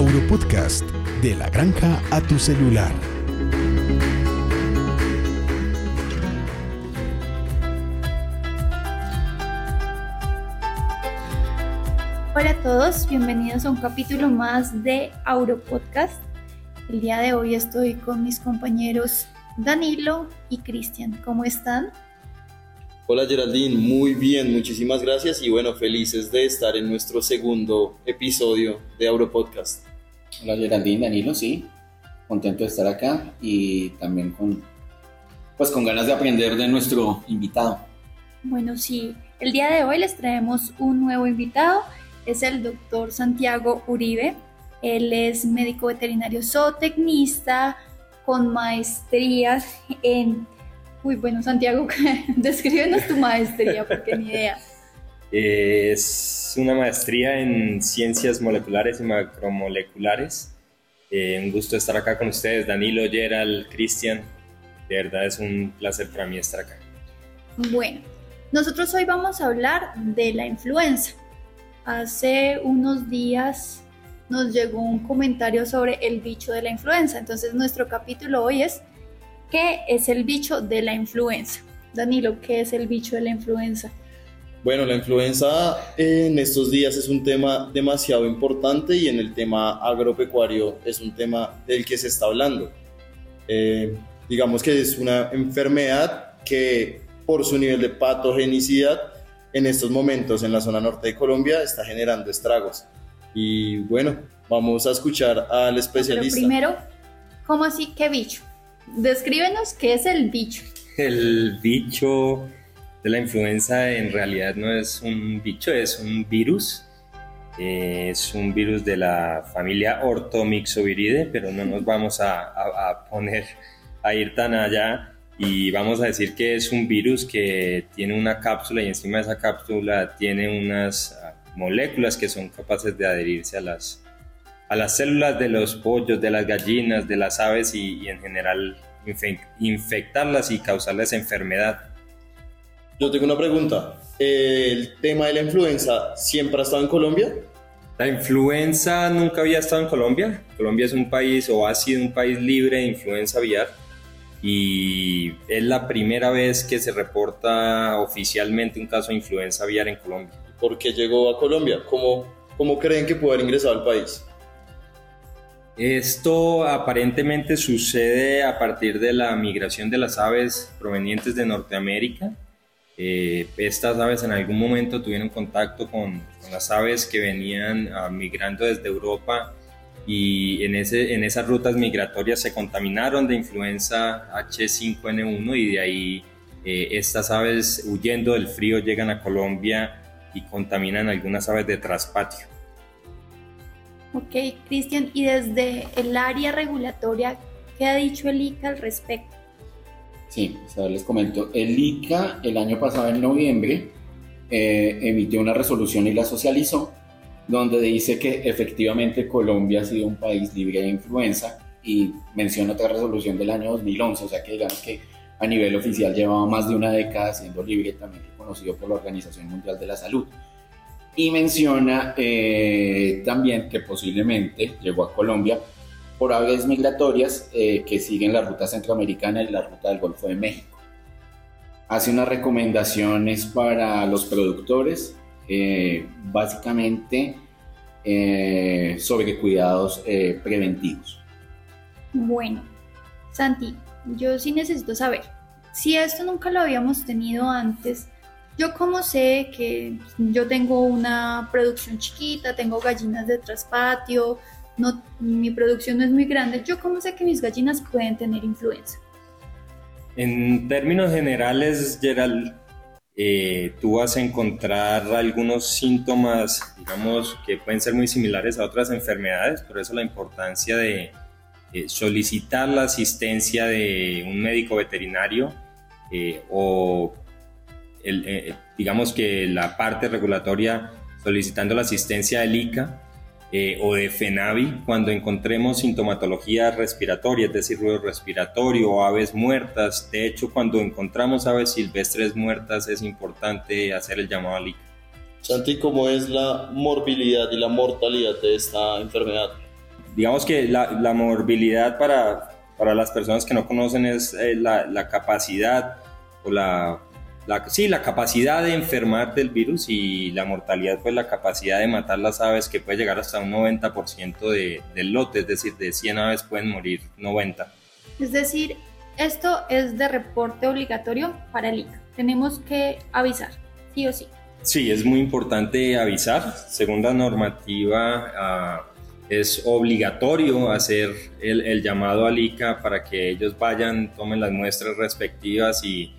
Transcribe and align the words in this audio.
Auropodcast, 0.00 0.82
de 1.20 1.34
la 1.34 1.50
granja 1.50 2.02
a 2.10 2.22
tu 2.22 2.38
celular. 2.38 2.90
Hola 12.34 12.52
a 12.52 12.62
todos, 12.62 13.06
bienvenidos 13.10 13.66
a 13.66 13.70
un 13.72 13.76
capítulo 13.76 14.30
más 14.30 14.82
de 14.82 15.12
Auropodcast. 15.26 16.22
El 16.88 17.02
día 17.02 17.18
de 17.18 17.34
hoy 17.34 17.54
estoy 17.54 17.92
con 17.92 18.24
mis 18.24 18.40
compañeros 18.40 19.26
Danilo 19.58 20.30
y 20.48 20.60
Cristian. 20.60 21.20
¿Cómo 21.26 21.44
están? 21.44 21.92
Hola 23.06 23.26
Geraldine, 23.26 23.76
muy 23.76 24.14
bien, 24.14 24.50
muchísimas 24.50 25.02
gracias 25.02 25.42
y 25.42 25.50
bueno, 25.50 25.74
felices 25.74 26.32
de 26.32 26.46
estar 26.46 26.74
en 26.74 26.88
nuestro 26.88 27.20
segundo 27.20 27.98
episodio 28.06 28.80
de 28.98 29.06
Auropodcast. 29.08 29.89
Hola 30.42 30.56
Geraldine, 30.56 31.06
Danilo, 31.06 31.34
sí, 31.34 31.66
contento 32.26 32.64
de 32.64 32.70
estar 32.70 32.86
acá 32.86 33.32
y 33.42 33.90
también 33.90 34.30
con, 34.32 34.62
pues 35.58 35.70
con 35.70 35.84
ganas 35.84 36.06
de 36.06 36.14
aprender 36.14 36.56
de 36.56 36.66
nuestro 36.66 37.22
invitado. 37.28 37.78
Bueno, 38.42 38.76
sí, 38.78 39.14
el 39.38 39.52
día 39.52 39.70
de 39.70 39.84
hoy 39.84 39.98
les 39.98 40.16
traemos 40.16 40.72
un 40.78 41.00
nuevo 41.00 41.26
invitado, 41.26 41.82
es 42.24 42.42
el 42.42 42.62
doctor 42.62 43.12
Santiago 43.12 43.82
Uribe. 43.86 44.34
Él 44.82 45.12
es 45.12 45.44
médico 45.44 45.88
veterinario 45.88 46.42
zootecnista 46.42 47.76
con 48.24 48.48
maestrías 48.48 49.66
en 50.02 50.46
Uy, 51.02 51.16
bueno, 51.16 51.42
Santiago, 51.42 51.86
descríbenos 52.36 53.06
tu 53.06 53.16
maestría, 53.16 53.86
porque 53.86 54.16
ni 54.16 54.26
idea. 54.26 54.58
Es 55.32 56.39
una 56.56 56.74
maestría 56.74 57.40
en 57.40 57.82
ciencias 57.82 58.40
moleculares 58.40 59.00
y 59.00 59.04
macromoleculares. 59.04 60.54
Eh, 61.10 61.40
un 61.42 61.50
gusto 61.50 61.76
estar 61.76 61.96
acá 61.96 62.18
con 62.18 62.28
ustedes, 62.28 62.66
Danilo, 62.66 63.02
Gerald, 63.10 63.68
Cristian. 63.68 64.22
De 64.88 64.96
verdad 64.96 65.26
es 65.26 65.38
un 65.38 65.72
placer 65.78 66.08
para 66.10 66.26
mí 66.26 66.38
estar 66.38 66.60
acá. 66.60 66.78
Bueno, 67.56 68.00
nosotros 68.52 68.92
hoy 68.94 69.04
vamos 69.04 69.40
a 69.40 69.46
hablar 69.46 69.94
de 69.96 70.32
la 70.32 70.46
influenza. 70.46 71.12
Hace 71.84 72.60
unos 72.62 73.08
días 73.08 73.82
nos 74.28 74.52
llegó 74.52 74.80
un 74.80 75.00
comentario 75.00 75.66
sobre 75.66 75.94
el 76.06 76.20
bicho 76.20 76.52
de 76.52 76.62
la 76.62 76.70
influenza. 76.70 77.18
Entonces 77.18 77.54
nuestro 77.54 77.88
capítulo 77.88 78.44
hoy 78.44 78.62
es 78.62 78.82
¿Qué 79.50 79.80
es 79.88 80.08
el 80.08 80.22
bicho 80.22 80.60
de 80.60 80.80
la 80.80 80.94
influenza? 80.94 81.60
Danilo, 81.92 82.40
¿qué 82.40 82.60
es 82.60 82.72
el 82.72 82.86
bicho 82.86 83.16
de 83.16 83.22
la 83.22 83.30
influenza? 83.30 83.90
Bueno, 84.62 84.84
la 84.84 84.94
influenza 84.94 85.94
en 85.96 86.38
estos 86.38 86.70
días 86.70 86.94
es 86.96 87.08
un 87.08 87.24
tema 87.24 87.70
demasiado 87.72 88.26
importante 88.26 88.94
y 88.94 89.08
en 89.08 89.18
el 89.18 89.32
tema 89.32 89.78
agropecuario 89.78 90.78
es 90.84 91.00
un 91.00 91.14
tema 91.14 91.62
del 91.66 91.84
que 91.84 91.96
se 91.96 92.08
está 92.08 92.26
hablando. 92.26 92.70
Eh, 93.48 93.96
digamos 94.28 94.62
que 94.62 94.78
es 94.78 94.98
una 94.98 95.30
enfermedad 95.32 96.34
que 96.44 97.00
por 97.24 97.44
su 97.46 97.56
nivel 97.56 97.80
de 97.80 97.88
patogenicidad 97.88 99.00
en 99.54 99.66
estos 99.66 99.90
momentos 99.90 100.42
en 100.42 100.52
la 100.52 100.60
zona 100.60 100.78
norte 100.78 101.08
de 101.08 101.14
Colombia 101.16 101.62
está 101.62 101.82
generando 101.82 102.30
estragos. 102.30 102.84
Y 103.34 103.78
bueno, 103.78 104.18
vamos 104.48 104.86
a 104.86 104.90
escuchar 104.90 105.46
al 105.50 105.78
especialista. 105.78 106.36
Pero 106.36 106.48
primero, 106.48 106.76
¿cómo 107.46 107.64
así? 107.64 107.94
¿Qué 107.96 108.10
bicho? 108.10 108.42
Descríbenos 108.94 109.72
qué 109.72 109.94
es 109.94 110.04
el 110.04 110.30
bicho. 110.30 110.62
El 110.98 111.58
bicho 111.62 112.46
la 113.02 113.18
influenza 113.18 113.90
en 113.90 114.12
realidad 114.12 114.54
no 114.54 114.72
es 114.72 115.00
un 115.02 115.42
bicho, 115.42 115.72
es 115.72 115.98
un 115.98 116.28
virus. 116.28 116.86
Es 117.58 118.34
un 118.34 118.54
virus 118.54 118.84
de 118.84 118.96
la 118.96 119.44
familia 119.52 120.00
Orthomyxoviridae, 120.02 121.26
pero 121.26 121.50
no 121.50 121.64
nos 121.64 121.84
vamos 121.84 122.20
a, 122.20 123.04
poner 123.10 123.44
a 124.02 124.14
ir 124.14 124.34
tan 124.34 124.54
allá 124.54 125.12
y 125.36 125.70
vamos 125.70 126.00
a 126.00 126.06
decir 126.06 126.34
que 126.34 126.54
es 126.54 126.72
un 126.72 126.86
virus 126.88 127.24
que 127.24 127.86
tiene 127.94 128.18
una 128.18 128.40
cápsula 128.40 128.82
y 128.82 128.88
encima 128.88 129.18
de 129.18 129.24
esa 129.24 129.38
cápsula 129.38 130.14
tiene 130.16 130.48
unas 130.48 131.18
ah, 131.22 131.34
moléculas 131.56 132.16
que 132.16 132.28
son 132.28 132.48
capaces 132.48 132.96
de 132.96 133.06
adherirse 133.06 133.58
a 133.58 133.60
las, 133.60 134.02
a 134.68 134.76
las 134.76 134.96
células 134.96 135.38
de 135.38 135.48
los 135.48 135.76
pollos, 135.76 136.20
de 136.20 136.30
las 136.30 136.46
gallinas, 136.46 137.08
de 137.08 137.16
las 137.16 137.40
aves 137.40 137.74
y, 137.74 138.08
en 138.08 138.20
general 138.20 138.76
infectarlas 139.58 140.50
y 140.50 140.60
causarles 140.60 141.12
enfermedad. 141.12 141.89
Yo 143.00 143.10
tengo 143.10 143.24
una 143.24 143.38
pregunta. 143.38 143.94
¿El 144.18 144.94
tema 145.00 145.28
de 145.28 145.32
la 145.32 145.40
influenza 145.40 146.14
siempre 146.16 146.60
ha 146.60 146.64
estado 146.64 146.82
en 146.82 146.88
Colombia? 146.88 147.34
La 147.96 148.06
influenza 148.06 149.08
nunca 149.08 149.40
había 149.40 149.60
estado 149.60 149.80
en 149.80 149.88
Colombia. 149.88 150.44
Colombia 150.58 150.84
es 150.84 150.92
un 150.92 151.08
país 151.08 151.48
o 151.48 151.66
ha 151.66 151.74
sido 151.74 152.02
un 152.02 152.12
país 152.12 152.38
libre 152.38 152.76
de 152.76 152.82
influenza 152.88 153.38
aviar 153.38 153.68
y 154.42 155.30
es 155.48 155.62
la 155.62 155.88
primera 155.88 156.28
vez 156.28 156.62
que 156.62 156.78
se 156.78 156.92
reporta 156.92 157.98
oficialmente 158.00 158.78
un 158.78 158.86
caso 158.86 159.08
de 159.08 159.14
influenza 159.14 159.64
aviar 159.64 159.88
en 159.88 159.96
Colombia. 159.96 160.34
¿Por 160.60 160.76
qué 160.76 160.92
llegó 160.92 161.34
a 161.34 161.38
Colombia? 161.38 161.78
¿Cómo, 161.88 162.26
cómo 162.58 162.78
creen 162.78 163.06
que 163.06 163.14
puede 163.14 163.36
haber 163.36 163.46
ingresado 163.46 163.78
al 163.78 163.84
país? 163.84 164.26
Esto 165.78 166.66
aparentemente 166.66 167.56
sucede 167.56 168.42
a 168.42 168.58
partir 168.58 169.00
de 169.00 169.14
la 169.14 169.34
migración 169.36 169.88
de 169.88 169.96
las 169.96 170.18
aves 170.18 170.70
provenientes 170.78 171.34
de 171.34 171.46
Norteamérica. 171.46 172.36
Eh, 173.02 173.46
estas 173.56 173.98
aves 173.98 174.24
en 174.24 174.30
algún 174.30 174.58
momento 174.58 175.00
tuvieron 175.00 175.30
contacto 175.30 175.90
con, 175.90 176.20
las 176.52 176.70
aves 176.70 177.06
que 177.06 177.18
venían 177.18 177.88
ah, 177.94 178.10
migrando 178.10 178.66
desde 178.66 178.86
Europa 178.88 179.54
y 180.06 180.62
en, 180.64 180.74
ese, 180.74 181.14
en 181.14 181.24
esas 181.24 181.46
rutas 181.46 181.76
migratorias 181.76 182.40
se 182.40 182.52
contaminaron 182.52 183.26
de 183.26 183.36
influenza 183.36 184.28
H5N1 184.46 185.56
y 185.56 185.72
de 185.72 185.80
ahí 185.80 186.24
eh, 186.62 186.88
estas 186.90 187.30
aves 187.30 187.86
huyendo 187.86 188.34
del 188.34 188.48
frío 188.48 188.80
llegan 188.80 189.08
a 189.08 189.22
Colombia 189.22 190.02
y 190.34 190.42
contaminan 190.42 191.08
algunas 191.08 191.48
aves 191.48 191.66
de 191.66 191.78
traspatio. 191.78 192.48
Ok, 194.12 194.58
Cristian, 194.68 195.10
y 195.14 195.24
desde 195.24 195.88
el 195.96 196.14
área 196.18 196.52
regulatoria, 196.52 197.38
¿qué 197.78 197.86
ha 197.86 197.96
dicho 197.96 198.28
el 198.28 198.42
ICA 198.42 198.68
al 198.68 198.78
respecto? 198.78 199.39
Sí, 200.30 200.56
les 200.88 201.04
comento. 201.04 201.50
El 201.52 201.78
ICA 201.78 202.40
el 202.42 202.56
año 202.56 202.78
pasado, 202.78 203.08
en 203.08 203.20
noviembre, 203.20 203.90
eh, 204.48 204.98
emitió 205.02 205.40
una 205.40 205.52
resolución 205.52 206.06
y 206.06 206.14
la 206.14 206.24
socializó, 206.24 206.92
donde 207.48 207.80
dice 207.80 208.18
que 208.18 208.48
efectivamente 208.48 209.26
Colombia 209.26 209.82
ha 209.82 209.84
sido 209.84 210.06
un 210.06 210.16
país 210.16 210.54
libre 210.54 210.82
de 210.82 210.88
influenza 210.88 211.58
y 211.82 212.12
menciona 212.36 212.74
otra 212.74 212.88
resolución 212.88 213.36
del 213.36 213.50
año 213.50 213.72
2011, 213.72 214.24
o 214.24 214.28
sea 214.28 214.42
que 214.42 214.52
digamos 214.52 214.80
que 214.80 215.00
a 215.40 215.46
nivel 215.46 215.74
oficial 215.74 216.14
llevaba 216.14 216.46
más 216.46 216.68
de 216.68 216.76
una 216.76 216.92
década 216.92 217.34
siendo 217.34 217.62
libre, 217.62 217.92
también 217.94 218.22
reconocido 218.22 218.76
por 218.76 218.88
la 218.88 218.94
Organización 218.96 219.48
Mundial 219.48 219.78
de 219.80 219.86
la 219.86 219.96
Salud 219.96 220.26
y 221.16 221.30
menciona 221.30 222.14
eh, 222.16 223.22
también 223.24 223.68
que 223.68 223.80
posiblemente 223.80 224.76
llegó 224.80 225.04
a 225.04 225.12
Colombia 225.12 225.58
por 226.20 226.34
aves 226.34 226.66
migratorias 226.66 227.48
eh, 227.54 227.82
que 227.86 227.98
siguen 227.98 228.34
la 228.34 228.42
ruta 228.42 228.66
centroamericana 228.66 229.42
y 229.42 229.48
la 229.50 229.62
ruta 229.62 229.88
del 229.88 229.98
Golfo 229.98 230.28
de 230.28 230.34
México. 230.34 230.78
Hace 231.88 232.10
unas 232.10 232.28
recomendaciones 232.28 233.46
para 233.46 234.04
los 234.04 234.26
productores, 234.26 235.16
eh, 235.48 236.06
básicamente 236.26 237.36
sobre 238.98 239.38
cuidados 239.38 240.02
preventivos. 240.42 241.20
Bueno, 242.14 242.62
Santi, 243.32 243.76
yo 244.16 244.38
sí 244.38 244.52
necesito 244.52 244.94
saber, 244.94 245.20
si 245.72 245.96
esto 245.96 246.24
nunca 246.24 246.50
lo 246.50 246.60
habíamos 246.60 247.04
tenido 247.04 247.48
antes, 247.48 248.08
yo 248.58 248.74
como 248.74 249.02
sé 249.02 249.50
que 249.56 249.98
yo 250.18 250.46
tengo 250.46 250.82
una 250.82 251.48
producción 251.50 251.98
chiquita, 251.98 252.54
tengo 252.54 252.78
gallinas 252.80 253.26
de 253.26 253.38
traspatio, 253.38 254.38
no, 254.80 255.02
mi 255.20 255.50
producción 255.50 255.98
no 255.98 256.04
es 256.04 256.10
muy 256.10 256.24
grande, 256.24 256.62
yo 256.64 256.80
cómo 256.80 257.00
sé 257.00 257.14
que 257.14 257.24
mis 257.24 257.40
gallinas 257.40 257.82
pueden 257.92 258.16
tener 258.16 258.42
influenza. 258.42 258.98
En 260.16 260.68
términos 260.68 261.12
generales, 261.12 261.98
Gerald, 262.00 262.52
eh, 263.16 263.74
tú 263.80 263.98
vas 263.98 264.16
a 264.16 264.20
encontrar 264.20 265.06
algunos 265.14 265.66
síntomas, 265.66 266.74
digamos, 266.78 267.38
que 267.46 267.58
pueden 267.58 267.80
ser 267.80 267.94
muy 267.94 268.08
similares 268.08 268.58
a 268.58 268.64
otras 268.64 268.90
enfermedades, 268.90 269.62
por 269.62 269.78
eso 269.78 269.94
la 269.94 270.02
importancia 270.02 270.76
de 270.76 271.12
eh, 271.72 271.88
solicitar 271.88 272.68
la 272.68 272.82
asistencia 272.82 273.66
de 273.66 274.24
un 274.26 274.40
médico 274.40 274.76
veterinario 274.76 275.54
eh, 276.10 276.42
o 276.50 277.14
digamos 278.78 279.12
que 279.12 279.46
la 279.46 279.76
parte 279.76 280.08
regulatoria 280.08 280.90
solicitando 281.22 281.74
la 281.74 281.82
asistencia 281.82 282.40
del 282.40 282.56
ICA 282.56 283.09
eh, 283.52 283.78
o 283.82 283.94
de 283.94 284.08
FENAVI 284.10 284.82
cuando 284.86 285.10
encontremos 285.10 285.78
sintomatología 285.78 286.70
respiratoria, 286.70 287.46
es 287.46 287.52
decir, 287.52 287.78
ruido 287.78 287.98
respiratorio 287.98 288.90
o 288.90 289.04
aves 289.04 289.34
muertas. 289.34 290.10
De 290.10 290.26
hecho, 290.26 290.52
cuando 290.52 290.78
encontramos 290.78 291.46
aves 291.46 291.72
silvestres 291.72 292.36
muertas 292.36 292.88
es 292.88 293.02
importante 293.02 293.92
hacer 293.92 294.20
el 294.20 294.28
llamado 294.28 294.56
al 294.56 294.68
ICA. 294.68 294.78
Santi, 295.40 295.78
¿cómo 295.78 296.08
es 296.08 296.28
la 296.28 296.70
morbilidad 296.72 297.50
y 297.50 297.56
la 297.56 297.68
mortalidad 297.68 298.40
de 298.40 298.54
esta 298.54 299.00
enfermedad? 299.00 299.50
digamos 300.16 300.44
que 300.44 300.66
la, 300.68 300.92
la 300.92 301.12
morbilidad 301.12 301.98
para, 301.98 302.50
para, 302.76 302.94
las 302.94 303.10
personas 303.10 303.44
que 303.44 303.54
no 303.54 303.66
conocen 303.66 304.06
es 304.06 304.34
eh, 304.34 304.54
la, 304.54 304.86
la, 304.86 305.08
capacidad 305.08 305.98
o 306.44 306.50
la, 306.50 307.00
la, 307.46 307.68
sí, 307.68 307.88
la 307.88 308.02
capacidad 308.02 308.62
de 308.62 308.74
enfermar 308.74 309.34
del 309.34 309.50
virus 309.50 309.88
y 309.88 310.30
la 310.32 310.44
mortalidad 310.44 310.98
pues 311.02 311.14
la 311.14 311.28
capacidad 311.28 311.78
de 311.78 311.88
matar 311.88 312.18
las 312.18 312.40
aves 312.40 312.68
que 312.68 312.80
puede 312.80 312.98
llegar 312.98 313.18
hasta 313.18 313.40
un 313.40 313.50
90% 313.50 314.50
de, 314.50 314.82
del 314.94 315.12
lote, 315.12 315.40
es 315.40 315.46
decir, 315.46 315.76
de 315.76 315.92
100 315.92 316.18
aves 316.18 316.42
pueden 316.42 316.68
morir 316.68 317.00
90. 317.16 317.72
Es 318.18 318.32
decir, 318.32 318.76
esto 319.16 319.60
es 319.68 319.96
de 319.98 320.08
reporte 320.08 320.66
obligatorio 320.66 321.34
para 321.52 321.70
el 321.70 321.80
ICA. 321.80 322.00
Tenemos 322.16 322.60
que 322.60 322.98
avisar, 323.12 323.50
sí 323.94 324.06
o 324.06 324.12
sí. 324.12 324.28
Sí, 324.62 324.90
es 324.90 325.04
muy 325.04 325.20
importante 325.20 325.98
avisar. 325.98 326.54
Según 326.68 327.02
la 327.02 327.14
normativa, 327.14 328.84
uh, 328.86 329.00
es 329.30 329.62
obligatorio 329.64 330.70
hacer 330.70 331.10
el, 331.40 331.62
el, 331.62 331.82
llamado 331.82 332.26
al 332.26 332.38
ICA 332.38 332.80
para 332.80 333.02
que 333.02 333.30
ellos 333.30 333.58
vayan, 333.58 334.14
tomen 334.14 334.40
las 334.40 334.52
muestras 334.52 334.96
respectivas 334.96 335.82
y 335.82 336.12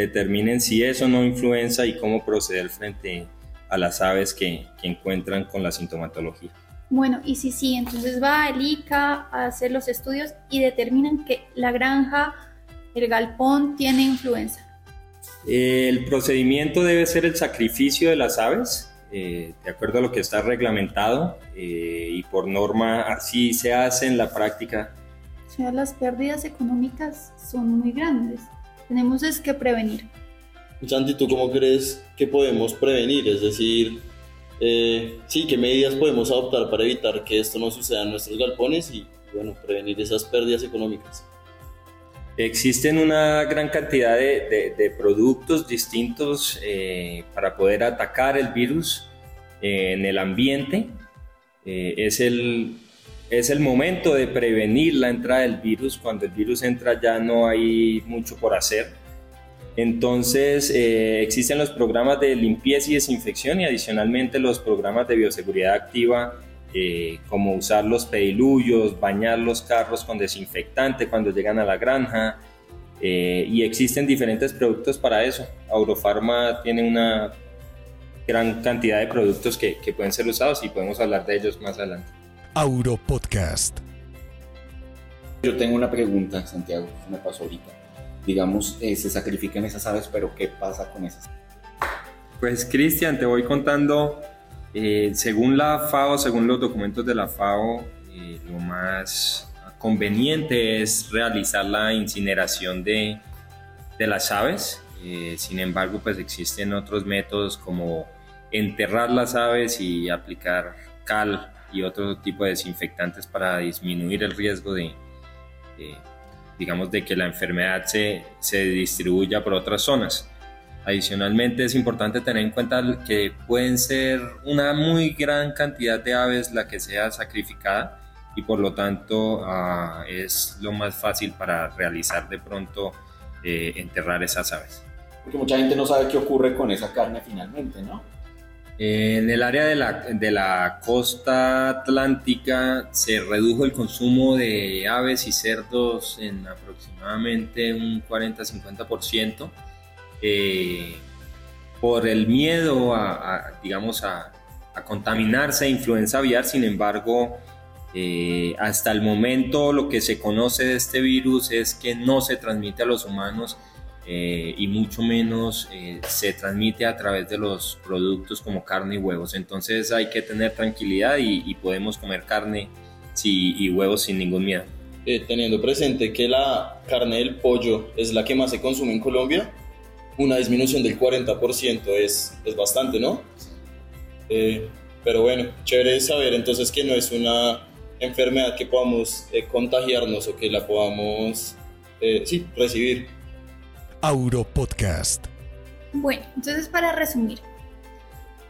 determinen 0.00 0.60
si 0.60 0.82
es 0.82 1.00
o 1.02 1.08
no 1.08 1.24
influenza 1.24 1.86
y 1.86 1.98
cómo 1.98 2.24
proceder 2.24 2.68
frente 2.68 3.26
a 3.68 3.78
las 3.78 4.00
aves 4.00 4.32
que, 4.34 4.66
que 4.80 4.88
encuentran 4.88 5.44
con 5.44 5.62
la 5.62 5.72
sintomatología. 5.72 6.50
Bueno, 6.88 7.20
y 7.24 7.36
si 7.36 7.50
sí, 7.50 7.74
entonces 7.74 8.22
va 8.22 8.48
el 8.48 8.62
ICA 8.62 9.26
a 9.32 9.46
hacer 9.46 9.72
los 9.72 9.88
estudios 9.88 10.34
y 10.50 10.60
determinan 10.60 11.24
que 11.24 11.40
la 11.54 11.72
granja, 11.72 12.34
el 12.94 13.08
galpón, 13.08 13.76
tiene 13.76 14.02
influenza. 14.02 14.60
El 15.46 16.04
procedimiento 16.04 16.84
debe 16.84 17.06
ser 17.06 17.24
el 17.24 17.34
sacrificio 17.34 18.10
de 18.10 18.16
las 18.16 18.38
aves, 18.38 18.92
eh, 19.10 19.54
de 19.64 19.70
acuerdo 19.70 19.98
a 19.98 20.00
lo 20.00 20.12
que 20.12 20.20
está 20.20 20.42
reglamentado 20.42 21.38
eh, 21.56 22.08
y 22.10 22.22
por 22.24 22.46
norma 22.46 23.02
así 23.02 23.52
se 23.52 23.72
hace 23.74 24.06
en 24.06 24.16
la 24.16 24.32
práctica. 24.32 24.92
O 25.46 25.50
sea, 25.50 25.72
las 25.72 25.94
pérdidas 25.94 26.44
económicas 26.44 27.32
son 27.36 27.80
muy 27.80 27.92
grandes. 27.92 28.40
Tenemos 28.88 29.22
es 29.22 29.40
que 29.40 29.54
prevenir. 29.54 30.04
Santi, 30.86 31.14
¿tú 31.14 31.28
cómo 31.28 31.50
crees 31.50 32.04
que 32.16 32.26
podemos 32.26 32.74
prevenir? 32.74 33.26
Es 33.28 33.40
decir, 33.40 34.00
eh, 34.60 35.18
sí, 35.26 35.46
¿qué 35.46 35.56
medidas 35.56 35.94
podemos 35.94 36.30
adoptar 36.30 36.70
para 36.70 36.84
evitar 36.84 37.24
que 37.24 37.40
esto 37.40 37.58
no 37.58 37.70
suceda 37.70 38.02
en 38.02 38.10
nuestros 38.10 38.38
galpones 38.38 38.90
y, 38.92 39.06
bueno, 39.34 39.56
prevenir 39.66 40.00
esas 40.00 40.24
pérdidas 40.24 40.62
económicas? 40.62 41.24
Existen 42.36 42.98
una 42.98 43.44
gran 43.44 43.70
cantidad 43.70 44.14
de, 44.16 44.48
de, 44.48 44.74
de 44.76 44.90
productos 44.90 45.66
distintos 45.66 46.60
eh, 46.62 47.24
para 47.34 47.56
poder 47.56 47.82
atacar 47.82 48.36
el 48.36 48.48
virus 48.48 49.08
eh, 49.62 49.92
en 49.94 50.04
el 50.04 50.18
ambiente. 50.18 50.86
Eh, 51.64 51.94
es, 51.96 52.20
el, 52.20 52.76
es 53.30 53.50
el 53.50 53.60
momento 53.60 54.14
de 54.14 54.26
prevenir 54.28 54.94
la 54.94 55.08
entrada 55.08 55.42
del 55.42 55.56
virus. 55.56 55.98
Cuando 55.98 56.24
el 56.24 56.30
virus 56.30 56.62
entra 56.62 57.00
ya 57.00 57.18
no 57.18 57.46
hay 57.46 58.02
mucho 58.06 58.36
por 58.36 58.54
hacer. 58.54 58.92
Entonces 59.76 60.70
eh, 60.70 61.22
existen 61.22 61.58
los 61.58 61.70
programas 61.70 62.18
de 62.20 62.34
limpieza 62.34 62.90
y 62.90 62.94
desinfección 62.94 63.60
y 63.60 63.66
adicionalmente 63.66 64.38
los 64.38 64.58
programas 64.58 65.06
de 65.06 65.16
bioseguridad 65.16 65.74
activa 65.74 66.40
eh, 66.72 67.18
como 67.28 67.54
usar 67.54 67.84
los 67.84 68.06
pediluyos, 68.06 68.98
bañar 68.98 69.38
los 69.38 69.62
carros 69.62 70.04
con 70.04 70.18
desinfectante 70.18 71.08
cuando 71.08 71.30
llegan 71.30 71.58
a 71.58 71.64
la 71.64 71.76
granja. 71.76 72.38
Eh, 73.00 73.46
y 73.50 73.62
existen 73.62 74.06
diferentes 74.06 74.54
productos 74.54 74.96
para 74.96 75.22
eso. 75.24 75.46
Aurofarma 75.68 76.62
tiene 76.62 76.88
una 76.88 77.32
gran 78.26 78.62
cantidad 78.62 79.00
de 79.00 79.06
productos 79.06 79.58
que, 79.58 79.76
que 79.78 79.92
pueden 79.92 80.12
ser 80.12 80.26
usados 80.26 80.64
y 80.64 80.70
podemos 80.70 80.98
hablar 81.00 81.26
de 81.26 81.36
ellos 81.36 81.60
más 81.60 81.78
adelante. 81.78 82.15
Auro 82.56 82.96
Podcast. 82.96 83.80
Yo 85.42 85.58
tengo 85.58 85.74
una 85.74 85.90
pregunta, 85.90 86.46
Santiago, 86.46 86.86
que 86.86 87.10
me 87.10 87.18
pasó 87.18 87.44
ahorita. 87.44 87.70
Digamos, 88.24 88.78
eh, 88.80 88.96
se 88.96 89.10
sacrifican 89.10 89.66
esas 89.66 89.86
aves, 89.86 90.08
pero 90.10 90.34
¿qué 90.34 90.48
pasa 90.48 90.90
con 90.90 91.04
esas? 91.04 91.28
Pues 92.40 92.64
Cristian, 92.64 93.18
te 93.18 93.26
voy 93.26 93.44
contando 93.44 94.22
eh, 94.72 95.10
según 95.14 95.58
la 95.58 95.80
FAO, 95.90 96.16
según 96.16 96.46
los 96.46 96.58
documentos 96.58 97.04
de 97.04 97.14
la 97.14 97.28
FAO, 97.28 97.84
eh, 98.10 98.40
lo 98.50 98.58
más 98.58 99.52
conveniente 99.78 100.80
es 100.80 101.10
realizar 101.12 101.66
la 101.66 101.92
incineración 101.92 102.82
de, 102.82 103.20
de 103.98 104.06
las 104.06 104.32
aves. 104.32 104.80
Eh, 105.04 105.34
sin 105.36 105.58
embargo, 105.58 106.00
pues 106.02 106.16
existen 106.18 106.72
otros 106.72 107.04
métodos 107.04 107.58
como 107.58 108.06
enterrar 108.50 109.10
las 109.10 109.34
aves 109.34 109.78
y 109.78 110.08
aplicar 110.08 110.74
cal 111.04 111.52
y 111.72 111.82
otro 111.82 112.18
tipo 112.18 112.44
de 112.44 112.50
desinfectantes 112.50 113.26
para 113.26 113.58
disminuir 113.58 114.22
el 114.22 114.32
riesgo 114.32 114.74
de, 114.74 114.94
de 115.76 115.96
digamos, 116.58 116.90
de 116.90 117.04
que 117.04 117.16
la 117.16 117.26
enfermedad 117.26 117.84
se, 117.84 118.24
se 118.40 118.64
distribuya 118.64 119.42
por 119.42 119.54
otras 119.54 119.82
zonas. 119.82 120.28
Adicionalmente 120.84 121.64
es 121.64 121.74
importante 121.74 122.20
tener 122.20 122.44
en 122.44 122.50
cuenta 122.50 122.80
que 123.04 123.32
pueden 123.46 123.76
ser 123.76 124.20
una 124.44 124.72
muy 124.72 125.10
gran 125.10 125.52
cantidad 125.52 125.98
de 125.98 126.14
aves 126.14 126.52
la 126.52 126.68
que 126.68 126.78
sea 126.78 127.10
sacrificada 127.10 128.00
y 128.36 128.42
por 128.42 128.60
lo 128.60 128.72
tanto 128.72 129.40
uh, 129.40 130.04
es 130.08 130.58
lo 130.60 130.70
más 130.70 130.94
fácil 130.94 131.32
para 131.32 131.68
realizar 131.70 132.28
de 132.28 132.38
pronto 132.38 132.92
eh, 133.42 133.72
enterrar 133.76 134.22
esas 134.22 134.52
aves. 134.52 134.84
Porque 135.24 135.38
mucha 135.38 135.56
gente 135.56 135.74
no 135.74 135.86
sabe 135.86 136.06
qué 136.08 136.18
ocurre 136.18 136.54
con 136.54 136.70
esa 136.70 136.92
carne 136.92 137.20
finalmente, 137.26 137.82
¿no? 137.82 138.02
En 138.78 139.30
el 139.30 139.42
área 139.42 139.64
de 139.64 139.74
la, 139.74 139.92
de 139.92 140.30
la 140.30 140.80
costa 140.84 141.70
atlántica 141.70 142.88
se 142.92 143.20
redujo 143.20 143.64
el 143.64 143.72
consumo 143.72 144.36
de 144.36 144.86
aves 144.86 145.26
y 145.26 145.32
cerdos 145.32 146.18
en 146.20 146.46
aproximadamente 146.46 147.72
un 147.72 148.02
40-50% 148.06 149.50
eh, 150.20 150.96
por 151.80 152.06
el 152.06 152.26
miedo 152.26 152.94
a, 152.94 153.36
a 153.36 153.60
digamos, 153.62 154.04
a, 154.04 154.32
a, 154.74 154.84
contaminarse 154.84 155.64
de 155.64 155.70
influenza 155.70 156.18
aviar. 156.18 156.44
Sin 156.44 156.62
embargo, 156.62 157.38
eh, 157.94 158.54
hasta 158.58 158.92
el 158.92 159.00
momento 159.00 159.72
lo 159.72 159.88
que 159.88 160.02
se 160.02 160.18
conoce 160.18 160.64
de 160.66 160.76
este 160.76 161.00
virus 161.00 161.50
es 161.50 161.74
que 161.74 161.94
no 161.94 162.20
se 162.20 162.36
transmite 162.36 162.82
a 162.82 162.86
los 162.86 163.06
humanos 163.06 163.56
eh, 164.06 164.54
y 164.56 164.68
mucho 164.68 165.02
menos 165.02 165.68
eh, 165.72 166.00
se 166.06 166.32
transmite 166.32 166.86
a 166.86 166.96
través 166.96 167.28
de 167.28 167.38
los 167.38 167.78
productos 167.84 168.40
como 168.40 168.64
carne 168.64 168.96
y 168.96 168.98
huevos. 168.98 169.34
Entonces 169.34 169.92
hay 169.92 170.10
que 170.10 170.22
tener 170.22 170.54
tranquilidad 170.54 171.18
y, 171.18 171.42
y 171.44 171.54
podemos 171.54 171.98
comer 171.98 172.24
carne 172.24 172.68
sí, 173.14 173.54
y 173.58 173.70
huevos 173.70 174.02
sin 174.02 174.18
ningún 174.18 174.44
miedo. 174.44 174.64
Eh, 175.04 175.24
teniendo 175.26 175.60
presente 175.60 176.12
que 176.12 176.28
la 176.28 176.82
carne 176.88 177.18
del 177.18 177.36
pollo 177.36 177.92
es 177.96 178.12
la 178.12 178.24
que 178.24 178.34
más 178.34 178.50
se 178.50 178.60
consume 178.60 178.92
en 178.92 179.00
Colombia, 179.00 179.52
una 180.18 180.36
disminución 180.36 180.82
del 180.82 180.98
40% 180.98 181.80
es, 181.86 182.36
es 182.44 182.56
bastante, 182.56 182.98
¿no? 182.98 183.22
Eh, 184.28 184.68
pero 185.04 185.22
bueno, 185.22 185.50
chévere 185.64 186.00
saber 186.00 186.34
entonces 186.34 186.72
que 186.72 186.82
no 186.82 186.94
es 186.94 187.12
una 187.12 187.68
enfermedad 188.00 188.56
que 188.56 188.66
podamos 188.66 189.26
eh, 189.32 189.44
contagiarnos 189.44 190.26
o 190.26 190.36
que 190.36 190.50
la 190.50 190.66
podamos, 190.66 191.54
eh, 192.00 192.22
sí, 192.24 192.44
recibir. 192.56 193.06
Auro 194.02 194.44
Podcast. 194.44 195.26
Bueno, 195.92 196.22
entonces 196.36 196.68
para 196.68 196.92
resumir, 196.92 197.40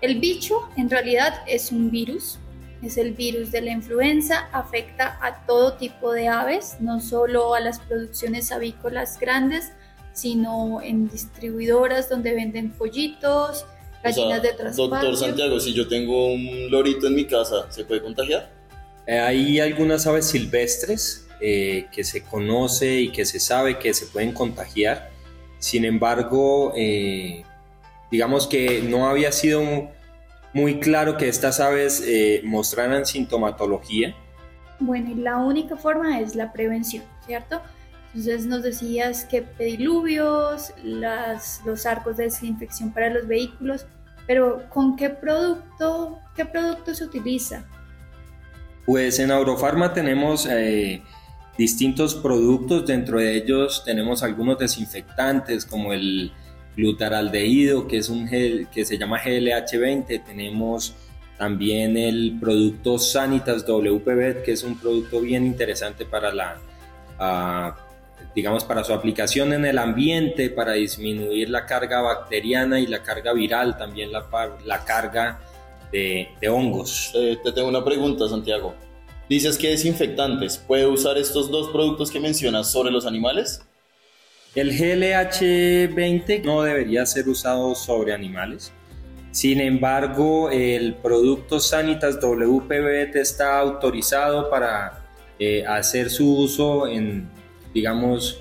el 0.00 0.18
bicho 0.18 0.68
en 0.76 0.90
realidad 0.90 1.42
es 1.46 1.72
un 1.72 1.90
virus, 1.90 2.38
es 2.82 2.98
el 2.98 3.12
virus 3.12 3.50
de 3.52 3.60
la 3.60 3.72
influenza, 3.72 4.48
afecta 4.52 5.18
a 5.22 5.46
todo 5.46 5.74
tipo 5.74 6.12
de 6.12 6.28
aves, 6.28 6.76
no 6.80 7.00
solo 7.00 7.54
a 7.54 7.60
las 7.60 7.78
producciones 7.80 8.52
avícolas 8.52 9.18
grandes, 9.18 9.72
sino 10.12 10.80
en 10.82 11.08
distribuidoras 11.08 12.08
donde 12.08 12.34
venden 12.34 12.70
pollitos, 12.72 13.64
gallinas 14.02 14.38
O 14.38 14.42
sea, 14.42 14.50
de 14.50 14.52
transporte. 14.56 14.96
Doctor 14.96 15.16
Santiago, 15.16 15.60
si 15.60 15.72
yo 15.72 15.88
tengo 15.88 16.32
un 16.32 16.70
lorito 16.70 17.06
en 17.06 17.14
mi 17.14 17.24
casa, 17.26 17.70
¿se 17.70 17.84
puede 17.84 18.02
contagiar? 18.02 18.50
Eh, 19.06 19.18
hay 19.18 19.60
algunas 19.60 20.06
aves 20.06 20.26
silvestres 20.26 21.26
eh, 21.40 21.86
que 21.92 22.02
se 22.02 22.22
conoce 22.24 23.00
y 23.00 23.12
que 23.12 23.24
se 23.24 23.38
sabe 23.38 23.78
que 23.78 23.94
se 23.94 24.06
pueden 24.06 24.32
contagiar. 24.32 25.15
Sin 25.66 25.84
embargo, 25.84 26.72
eh, 26.76 27.42
digamos 28.08 28.46
que 28.46 28.82
no 28.82 29.08
había 29.08 29.32
sido 29.32 29.90
muy 30.52 30.78
claro 30.78 31.16
que 31.16 31.28
estas 31.28 31.58
aves 31.58 32.04
eh, 32.06 32.40
mostraran 32.44 33.04
sintomatología. 33.04 34.14
Bueno, 34.78 35.10
y 35.10 35.14
la 35.16 35.38
única 35.38 35.76
forma 35.76 36.20
es 36.20 36.36
la 36.36 36.52
prevención, 36.52 37.02
¿cierto? 37.26 37.60
Entonces 38.14 38.46
nos 38.46 38.62
decías 38.62 39.24
que 39.24 39.42
pediluvios, 39.42 40.72
las, 40.84 41.60
los 41.66 41.84
arcos 41.84 42.16
de 42.16 42.26
desinfección 42.26 42.92
para 42.92 43.10
los 43.10 43.26
vehículos, 43.26 43.86
pero 44.24 44.70
¿con 44.70 44.94
qué 44.94 45.10
producto, 45.10 46.20
qué 46.36 46.44
producto 46.44 46.94
se 46.94 47.02
utiliza? 47.02 47.64
Pues 48.84 49.18
en 49.18 49.32
Aurofarma 49.32 49.92
tenemos 49.92 50.46
eh, 50.48 51.02
distintos 51.58 52.14
productos, 52.14 52.86
dentro 52.86 53.18
de 53.18 53.36
ellos 53.36 53.82
tenemos 53.84 54.22
algunos 54.22 54.58
desinfectantes 54.58 55.64
como 55.64 55.92
el 55.92 56.32
glutaraldehído, 56.76 57.88
que 57.88 57.98
es 57.98 58.08
un 58.08 58.28
gel 58.28 58.68
que 58.72 58.84
se 58.84 58.98
llama 58.98 59.18
GLH20, 59.18 60.24
tenemos 60.24 60.94
también 61.38 61.96
el 61.96 62.38
producto 62.40 62.98
Sanitas 62.98 63.66
WPB, 63.66 64.42
que 64.42 64.52
es 64.52 64.62
un 64.62 64.78
producto 64.78 65.20
bien 65.20 65.44
interesante 65.44 66.04
para 66.04 66.32
la, 66.32 67.76
digamos, 68.34 68.64
para 68.64 68.84
su 68.84 68.92
aplicación 68.92 69.52
en 69.52 69.64
el 69.64 69.78
ambiente, 69.78 70.50
para 70.50 70.72
disminuir 70.72 71.50
la 71.50 71.66
carga 71.66 72.00
bacteriana 72.00 72.80
y 72.80 72.86
la 72.86 73.02
carga 73.02 73.32
viral, 73.32 73.76
también 73.76 74.12
la, 74.12 74.26
la 74.64 74.84
carga 74.84 75.40
de, 75.92 76.48
hongos. 76.48 77.12
Eh, 77.14 77.38
te 77.42 77.52
tengo 77.52 77.68
una 77.68 77.84
pregunta, 77.84 78.28
Santiago. 78.28 78.74
Dices 79.28 79.58
que 79.58 79.70
desinfectantes. 79.70 80.58
¿Puede 80.58 80.86
usar 80.86 81.18
estos 81.18 81.50
dos 81.50 81.70
productos 81.70 82.10
que 82.10 82.20
mencionas 82.20 82.70
sobre 82.70 82.90
los 82.90 83.06
animales? 83.06 83.62
El 84.54 84.72
GLH20 84.72 86.42
no 86.44 86.62
debería 86.62 87.04
ser 87.06 87.28
usado 87.28 87.74
sobre 87.74 88.12
animales. 88.12 88.72
Sin 89.32 89.60
embargo, 89.60 90.50
el 90.50 90.94
producto 90.94 91.60
Sanitas 91.60 92.18
WPBT 92.20 93.16
está 93.16 93.58
autorizado 93.58 94.48
para 94.48 95.04
eh, 95.38 95.64
hacer 95.66 96.08
su 96.08 96.38
uso 96.38 96.86
en, 96.86 97.28
digamos, 97.74 98.40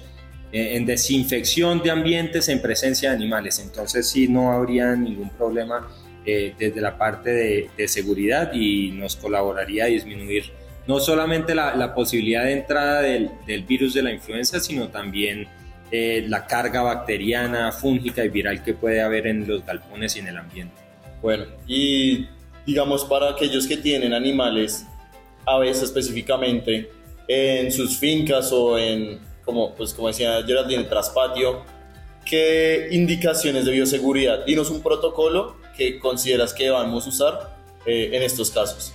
en 0.54 0.86
desinfección 0.86 1.82
de 1.84 1.92
ambientes 1.92 2.48
en 2.48 2.62
presencia 2.62 3.10
de 3.10 3.16
animales. 3.18 3.60
Entonces 3.60 4.08
sí 4.08 4.30
no 4.30 4.54
habría 4.54 4.96
ningún 4.96 5.30
problema 5.32 5.86
eh, 6.26 6.56
desde 6.58 6.80
la 6.80 6.98
parte 6.98 7.70
de, 7.76 7.88
seguridad 7.90 8.54
y 8.54 8.92
nos 8.92 9.18
colaboraría 9.18 9.84
a 9.84 9.88
disminuir 9.88 10.46
no 10.88 11.00
solamente 11.00 11.56
la, 11.56 11.94
posibilidad 11.96 12.44
de 12.44 12.54
entrada 12.54 13.02
del, 13.02 13.30
virus 13.68 13.94
de 13.94 14.04
la 14.04 14.12
influenza, 14.12 14.60
sino 14.60 14.90
también 14.90 15.48
eh, 15.92 16.26
la 16.28 16.46
carga 16.46 16.82
bacteriana, 16.82 17.72
fúngica 17.72 18.24
y 18.24 18.30
viral 18.30 18.64
que 18.64 18.74
puede 18.74 19.02
haber 19.02 19.28
en 19.28 19.48
los 19.48 19.66
galpones 19.66 20.16
y 20.16 20.20
en 20.20 20.28
el 20.28 20.38
ambiente. 20.38 20.76
Bueno, 21.22 21.46
y 21.68 22.28
digamos 22.66 23.06
para 23.06 23.32
aquellos 23.32 23.68
que 23.68 23.78
tienen 23.78 24.14
animales, 24.14 24.86
aves 25.46 25.82
específicamente, 25.82 26.90
en 27.28 27.72
sus 27.72 27.98
fincas 27.98 28.52
o 28.52 28.78
en, 28.78 29.20
como, 29.44 29.74
pues, 29.76 29.94
como 29.94 30.10
decía 30.10 30.44
Geraldine, 30.46 30.84
tras 30.84 31.10
patio, 31.10 31.64
¿qué 32.26 32.90
indicaciones 32.92 33.66
de 33.66 33.72
bioseguridad? 33.72 34.46
Dinos 34.46 34.70
un 34.70 34.82
protocolo 34.82 35.56
que 35.76 36.00
consideras 36.00 36.54
que 36.54 36.70
vamos 36.70 37.06
a 37.06 37.10
usar 37.10 37.58
eh, 37.86 38.12
en 38.14 38.22
estos 38.22 38.52
casos. 38.52 38.94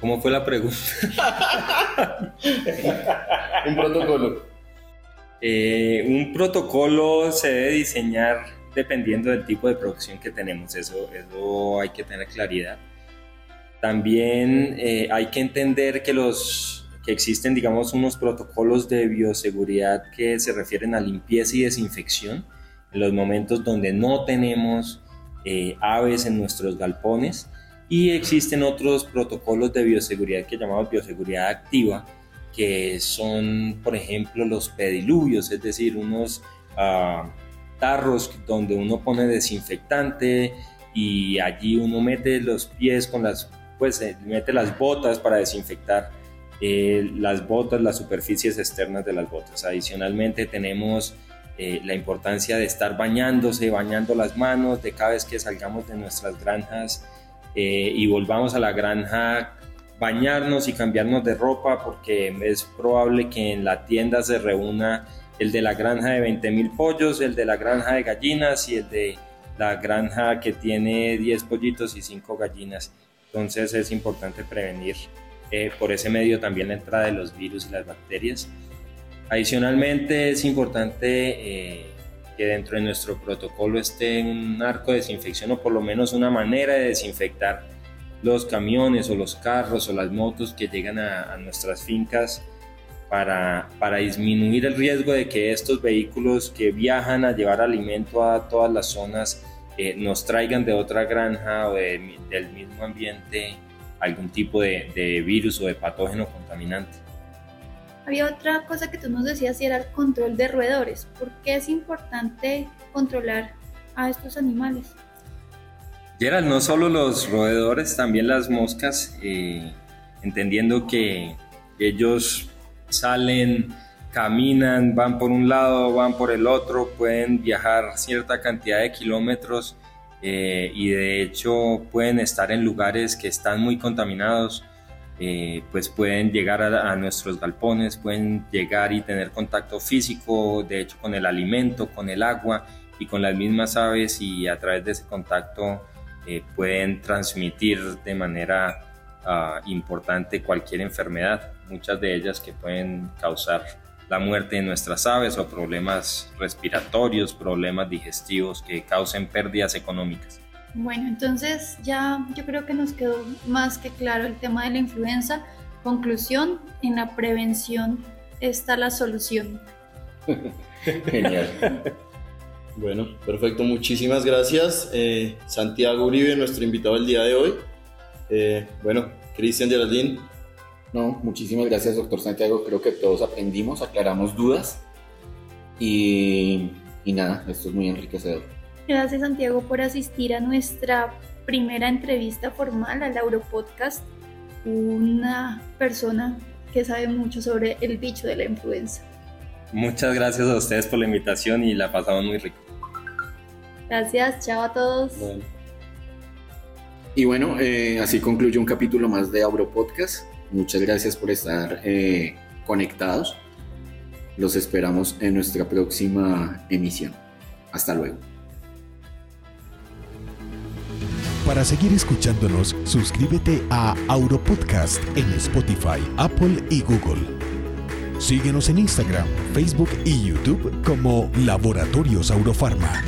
¿Cómo 0.00 0.20
fue 0.20 0.30
la 0.30 0.44
pregunta? 0.44 0.76
un 3.66 3.76
protocolo. 3.76 4.46
Eh, 5.40 6.04
un 6.06 6.32
protocolo 6.32 7.32
se 7.32 7.48
debe 7.48 7.70
diseñar 7.72 8.46
dependiendo 8.74 9.30
del 9.30 9.46
tipo 9.46 9.68
de 9.68 9.74
producción 9.74 10.18
que 10.18 10.30
tenemos, 10.30 10.74
eso, 10.76 11.10
eso 11.12 11.80
hay 11.80 11.88
que 11.88 12.04
tener 12.04 12.26
claridad. 12.26 12.78
También 13.80 14.76
eh, 14.78 15.08
hay 15.10 15.26
que 15.26 15.40
entender 15.40 16.02
que, 16.02 16.12
los, 16.12 16.88
que 17.04 17.12
existen, 17.12 17.54
digamos, 17.54 17.94
unos 17.94 18.16
protocolos 18.16 18.88
de 18.88 19.08
bioseguridad 19.08 20.10
que 20.14 20.38
se 20.38 20.52
refieren 20.52 20.94
a 20.94 21.00
limpieza 21.00 21.56
y 21.56 21.62
desinfección 21.62 22.44
en 22.92 23.00
los 23.00 23.12
momentos 23.12 23.64
donde 23.64 23.92
no 23.92 24.24
tenemos 24.24 25.02
eh, 25.44 25.76
aves 25.80 26.26
en 26.26 26.38
nuestros 26.38 26.76
galpones 26.76 27.48
y 27.88 28.10
existen 28.10 28.62
otros 28.62 29.04
protocolos 29.04 29.72
de 29.72 29.84
bioseguridad 29.84 30.46
que 30.46 30.56
llamamos 30.56 30.90
bioseguridad 30.90 31.48
activa, 31.48 32.04
que 32.54 32.98
son, 33.00 33.80
por 33.84 33.94
ejemplo, 33.94 34.44
los 34.44 34.68
pediluvios, 34.68 35.50
es 35.50 35.62
decir, 35.62 35.96
unos... 35.96 36.42
Uh, 36.76 37.28
tarros 37.78 38.30
donde 38.46 38.74
uno 38.74 39.00
pone 39.00 39.26
desinfectante 39.26 40.54
y 40.94 41.38
allí 41.38 41.76
uno 41.76 42.00
mete 42.00 42.40
los 42.40 42.66
pies 42.66 43.06
con 43.06 43.22
las, 43.22 43.50
pues 43.78 44.00
eh, 44.00 44.16
mete 44.24 44.52
las 44.52 44.78
botas 44.78 45.18
para 45.18 45.36
desinfectar 45.36 46.10
eh, 46.60 47.10
las 47.16 47.46
botas, 47.46 47.80
las 47.82 47.98
superficies 47.98 48.58
externas 48.58 49.04
de 49.04 49.12
las 49.12 49.30
botas. 49.30 49.64
Adicionalmente 49.64 50.46
tenemos 50.46 51.14
eh, 51.58 51.80
la 51.84 51.94
importancia 51.94 52.56
de 52.56 52.64
estar 52.64 52.96
bañándose, 52.96 53.68
bañando 53.68 54.14
las 54.14 54.36
manos, 54.38 54.82
de 54.82 54.92
cada 54.92 55.10
vez 55.10 55.24
que 55.26 55.38
salgamos 55.38 55.86
de 55.86 55.96
nuestras 55.96 56.42
granjas 56.42 57.04
y 57.58 58.06
volvamos 58.06 58.54
a 58.54 58.58
la 58.58 58.72
granja, 58.72 59.54
bañarnos 59.98 60.68
y 60.68 60.74
cambiarnos 60.74 61.24
de 61.24 61.34
ropa 61.34 61.82
porque 61.82 62.36
es 62.42 62.64
probable 62.76 63.30
que 63.30 63.52
en 63.52 63.64
la 63.64 63.86
tienda 63.86 64.22
se 64.22 64.38
reúna 64.38 65.06
el 65.38 65.52
de 65.52 65.62
la 65.62 65.74
granja 65.74 66.10
de 66.10 66.28
20.000 66.28 66.76
pollos, 66.76 67.20
el 67.20 67.34
de 67.34 67.44
la 67.44 67.56
granja 67.56 67.94
de 67.94 68.02
gallinas 68.02 68.68
y 68.68 68.76
el 68.76 68.88
de 68.90 69.18
la 69.58 69.76
granja 69.76 70.40
que 70.40 70.52
tiene 70.52 71.18
10 71.18 71.44
pollitos 71.44 71.96
y 71.96 72.02
5 72.02 72.36
gallinas. 72.36 72.92
Entonces 73.26 73.74
es 73.74 73.90
importante 73.90 74.44
prevenir 74.44 74.96
eh, 75.50 75.70
por 75.78 75.92
ese 75.92 76.10
medio 76.10 76.40
también 76.40 76.68
la 76.68 76.74
entrada 76.74 77.06
de 77.06 77.12
los 77.12 77.36
virus 77.36 77.66
y 77.68 77.72
las 77.72 77.86
bacterias. 77.86 78.48
Adicionalmente 79.28 80.30
es 80.30 80.44
importante 80.44 81.06
eh, 81.08 81.86
que 82.36 82.46
dentro 82.46 82.76
de 82.76 82.84
nuestro 82.84 83.20
protocolo 83.20 83.78
esté 83.78 84.22
un 84.22 84.62
arco 84.62 84.92
de 84.92 84.98
desinfección 84.98 85.50
o 85.52 85.58
por 85.58 85.72
lo 85.72 85.80
menos 85.80 86.12
una 86.12 86.30
manera 86.30 86.74
de 86.74 86.88
desinfectar 86.88 87.66
los 88.22 88.44
camiones 88.44 89.10
o 89.10 89.14
los 89.14 89.36
carros 89.36 89.88
o 89.88 89.92
las 89.92 90.10
motos 90.10 90.52
que 90.52 90.68
llegan 90.68 90.98
a, 90.98 91.36
nuestras 91.36 91.82
fincas 91.82 92.42
para, 93.08 93.68
para, 93.78 93.98
disminuir 93.98 94.66
el 94.66 94.74
riesgo 94.74 95.12
de 95.12 95.28
que 95.28 95.52
estos 95.52 95.80
vehículos 95.80 96.50
que 96.50 96.72
viajan 96.72 97.24
a 97.24 97.32
llevar 97.32 97.60
alimento 97.60 98.24
a 98.24 98.48
todas 98.48 98.72
las 98.72 98.86
zonas 98.86 99.44
eh, 99.78 99.94
nos 99.96 100.24
traigan 100.24 100.64
de 100.64 100.72
otra 100.72 101.04
granja 101.04 101.68
o 101.68 101.74
del 101.74 102.48
mismo 102.52 102.82
ambiente 102.82 103.56
algún 104.00 104.28
tipo 104.28 104.60
de, 104.60 105.22
virus 105.24 105.60
o 105.60 105.66
de 105.66 105.74
patógeno 105.74 106.26
contaminante. 106.26 107.05
Había 108.06 108.26
otra 108.26 108.64
cosa 108.66 108.90
que 108.90 108.98
tú 108.98 109.10
nos 109.10 109.24
decías 109.24 109.60
y 109.60 109.66
era 109.66 109.78
el 109.78 109.86
control 109.86 110.36
de 110.36 110.46
roedores. 110.46 111.08
¿Por 111.18 111.30
qué 111.44 111.56
es 111.56 111.68
importante 111.68 112.68
controlar 112.92 113.54
a 113.96 114.08
estos 114.08 114.36
animales? 114.36 114.94
Gerald, 116.20 116.46
no 116.46 116.60
solo 116.60 116.88
los 116.88 117.28
roedores, 117.28 117.96
también 117.96 118.28
las 118.28 118.48
moscas, 118.48 119.18
eh, 119.22 119.72
entendiendo 120.22 120.86
que 120.86 121.36
ellos 121.78 122.48
salen, 122.88 123.74
caminan, 124.12 124.94
van 124.94 125.18
por 125.18 125.30
un 125.30 125.48
lado, 125.48 125.92
van 125.92 126.16
por 126.16 126.30
el 126.30 126.46
otro, 126.46 126.88
pueden 126.96 127.42
viajar 127.42 127.98
cierta 127.98 128.40
cantidad 128.40 128.80
de 128.80 128.92
kilómetros 128.92 129.76
eh, 130.22 130.70
y 130.74 130.88
de 130.88 131.22
hecho 131.22 131.82
pueden 131.92 132.20
estar 132.20 132.50
en 132.50 132.64
lugares 132.64 133.14
que 133.16 133.28
están 133.28 133.60
muy 133.60 133.76
contaminados. 133.76 134.64
Eh, 135.18 135.62
pues 135.72 135.88
pueden 135.88 136.30
llegar 136.30 136.62
a, 136.62 136.94
nuestros 136.96 137.40
galpones, 137.40 137.96
pueden 137.96 138.44
llegar 138.50 138.92
y 138.92 139.00
tener 139.00 139.30
contacto 139.30 139.80
físico, 139.80 140.62
de 140.62 140.82
hecho 140.82 140.98
con 141.00 141.14
el 141.14 141.24
alimento, 141.24 141.88
con 141.88 142.10
el 142.10 142.22
agua 142.22 142.66
y 142.98 143.06
con 143.06 143.22
las 143.22 143.34
mismas 143.34 143.76
aves 143.76 144.20
y 144.20 144.46
a 144.46 144.58
través 144.58 144.84
de 144.84 144.92
ese 144.92 145.06
contacto 145.06 145.86
eh, 146.26 146.42
pueden 146.54 147.00
transmitir 147.00 147.80
de 148.04 148.14
manera 148.14 148.80
ah, 149.24 149.60
importante 149.66 150.42
cualquier 150.42 150.82
enfermedad 150.82 151.52
muchas 151.68 152.00
de 152.00 152.14
ellas 152.14 152.40
que 152.40 152.52
pueden 152.52 153.10
causar 153.20 153.64
la 154.08 154.18
muerte 154.18 154.56
de 154.56 154.62
nuestras 154.62 155.06
aves 155.06 155.36
o 155.36 155.48
problemas 155.48 156.32
respiratorios, 156.38 157.34
problemas 157.34 157.88
digestivos 157.90 158.62
que 158.62 158.84
causen 158.84 159.26
pérdidas 159.26 159.74
económicas. 159.74 160.40
Bueno, 160.76 161.08
entonces 161.08 161.78
ya 161.82 162.26
yo 162.36 162.44
creo 162.44 162.66
que 162.66 162.74
nos 162.74 162.92
quedó 162.92 163.24
más 163.46 163.78
que 163.78 163.88
claro 163.88 164.26
el 164.26 164.36
tema 164.36 164.64
de 164.64 164.70
la 164.70 164.78
influenza. 164.78 165.44
Conclusión, 165.82 166.60
en 166.82 166.96
la 166.96 167.16
prevención 167.16 168.04
está 168.40 168.76
la 168.76 168.90
solución. 168.90 169.60
Genial. 171.06 171.82
Bueno, 172.76 173.16
perfecto, 173.24 173.64
muchísimas 173.64 174.24
gracias. 174.26 174.90
Eh, 174.92 175.38
Santiago 175.46 176.04
Uribe, 176.04 176.36
nuestro 176.36 176.62
invitado 176.62 176.96
el 176.96 177.06
día 177.06 177.22
de 177.22 177.34
hoy. 177.34 177.54
Eh, 178.28 178.68
bueno, 178.82 179.08
Cristian 179.34 179.70
Geraldine, 179.70 180.18
no, 180.92 181.18
muchísimas 181.22 181.66
gracias, 181.66 181.96
doctor 181.96 182.20
Santiago. 182.20 182.64
Creo 182.64 182.82
que 182.82 182.92
todos 182.92 183.22
aprendimos, 183.22 183.80
aclaramos 183.80 184.36
dudas 184.36 184.82
y, 185.80 186.70
nada, 187.06 187.46
esto 187.48 187.70
es 187.70 187.74
muy 187.74 187.88
enriquecedor. 187.88 188.42
Gracias, 188.88 189.20
Santiago, 189.20 189.62
por 189.62 189.80
asistir 189.80 190.34
a 190.34 190.40
nuestra 190.40 191.12
primera 191.44 191.88
entrevista 191.88 192.50
formal 192.50 193.02
al 193.02 193.16
Europodcast. 193.16 194.02
Una 194.64 195.62
persona 195.78 196.38
que 196.72 196.84
sabe 196.84 197.08
mucho 197.08 197.40
sobre 197.40 197.76
el 197.80 197.98
bicho 197.98 198.26
de 198.26 198.36
la 198.36 198.44
influenza. 198.44 199.02
Muchas 199.72 200.14
gracias 200.14 200.48
a 200.48 200.56
ustedes 200.56 200.86
por 200.86 200.98
la 200.98 201.06
invitación 201.06 201.64
y 201.64 201.74
la 201.74 201.90
pasamos 201.90 202.24
muy 202.24 202.38
rico. 202.38 202.56
Gracias, 203.88 204.46
chao 204.46 204.62
a 204.62 204.72
todos. 204.72 205.12
Y 207.14 207.24
bueno, 207.24 207.58
eh, 207.58 207.98
así 208.00 208.20
concluye 208.20 208.58
un 208.58 208.66
capítulo 208.66 209.08
más 209.08 209.32
de 209.32 209.40
Europodcast. 209.40 210.26
Muchas 210.52 210.82
gracias 210.82 211.16
por 211.16 211.30
estar 211.30 211.80
eh, 211.82 212.36
conectados. 212.66 213.36
Los 214.36 214.54
esperamos 214.54 215.16
en 215.20 215.34
nuestra 215.34 215.68
próxima 215.68 216.66
emisión. 216.68 217.12
Hasta 217.72 217.94
luego. 217.94 218.18
Para 221.46 221.64
seguir 221.64 221.92
escuchándonos, 221.92 222.74
suscríbete 222.84 223.62
a 223.70 223.94
Auropodcast 224.08 225.00
en 225.16 225.32
Spotify, 225.34 226.02
Apple 226.16 226.60
y 226.70 226.82
Google. 226.82 227.22
Síguenos 228.18 228.68
en 228.68 228.78
Instagram, 228.78 229.28
Facebook 229.54 229.90
y 230.04 230.24
YouTube 230.24 230.82
como 230.84 231.30
Laboratorios 231.36 232.32
Aurofarma. 232.32 233.00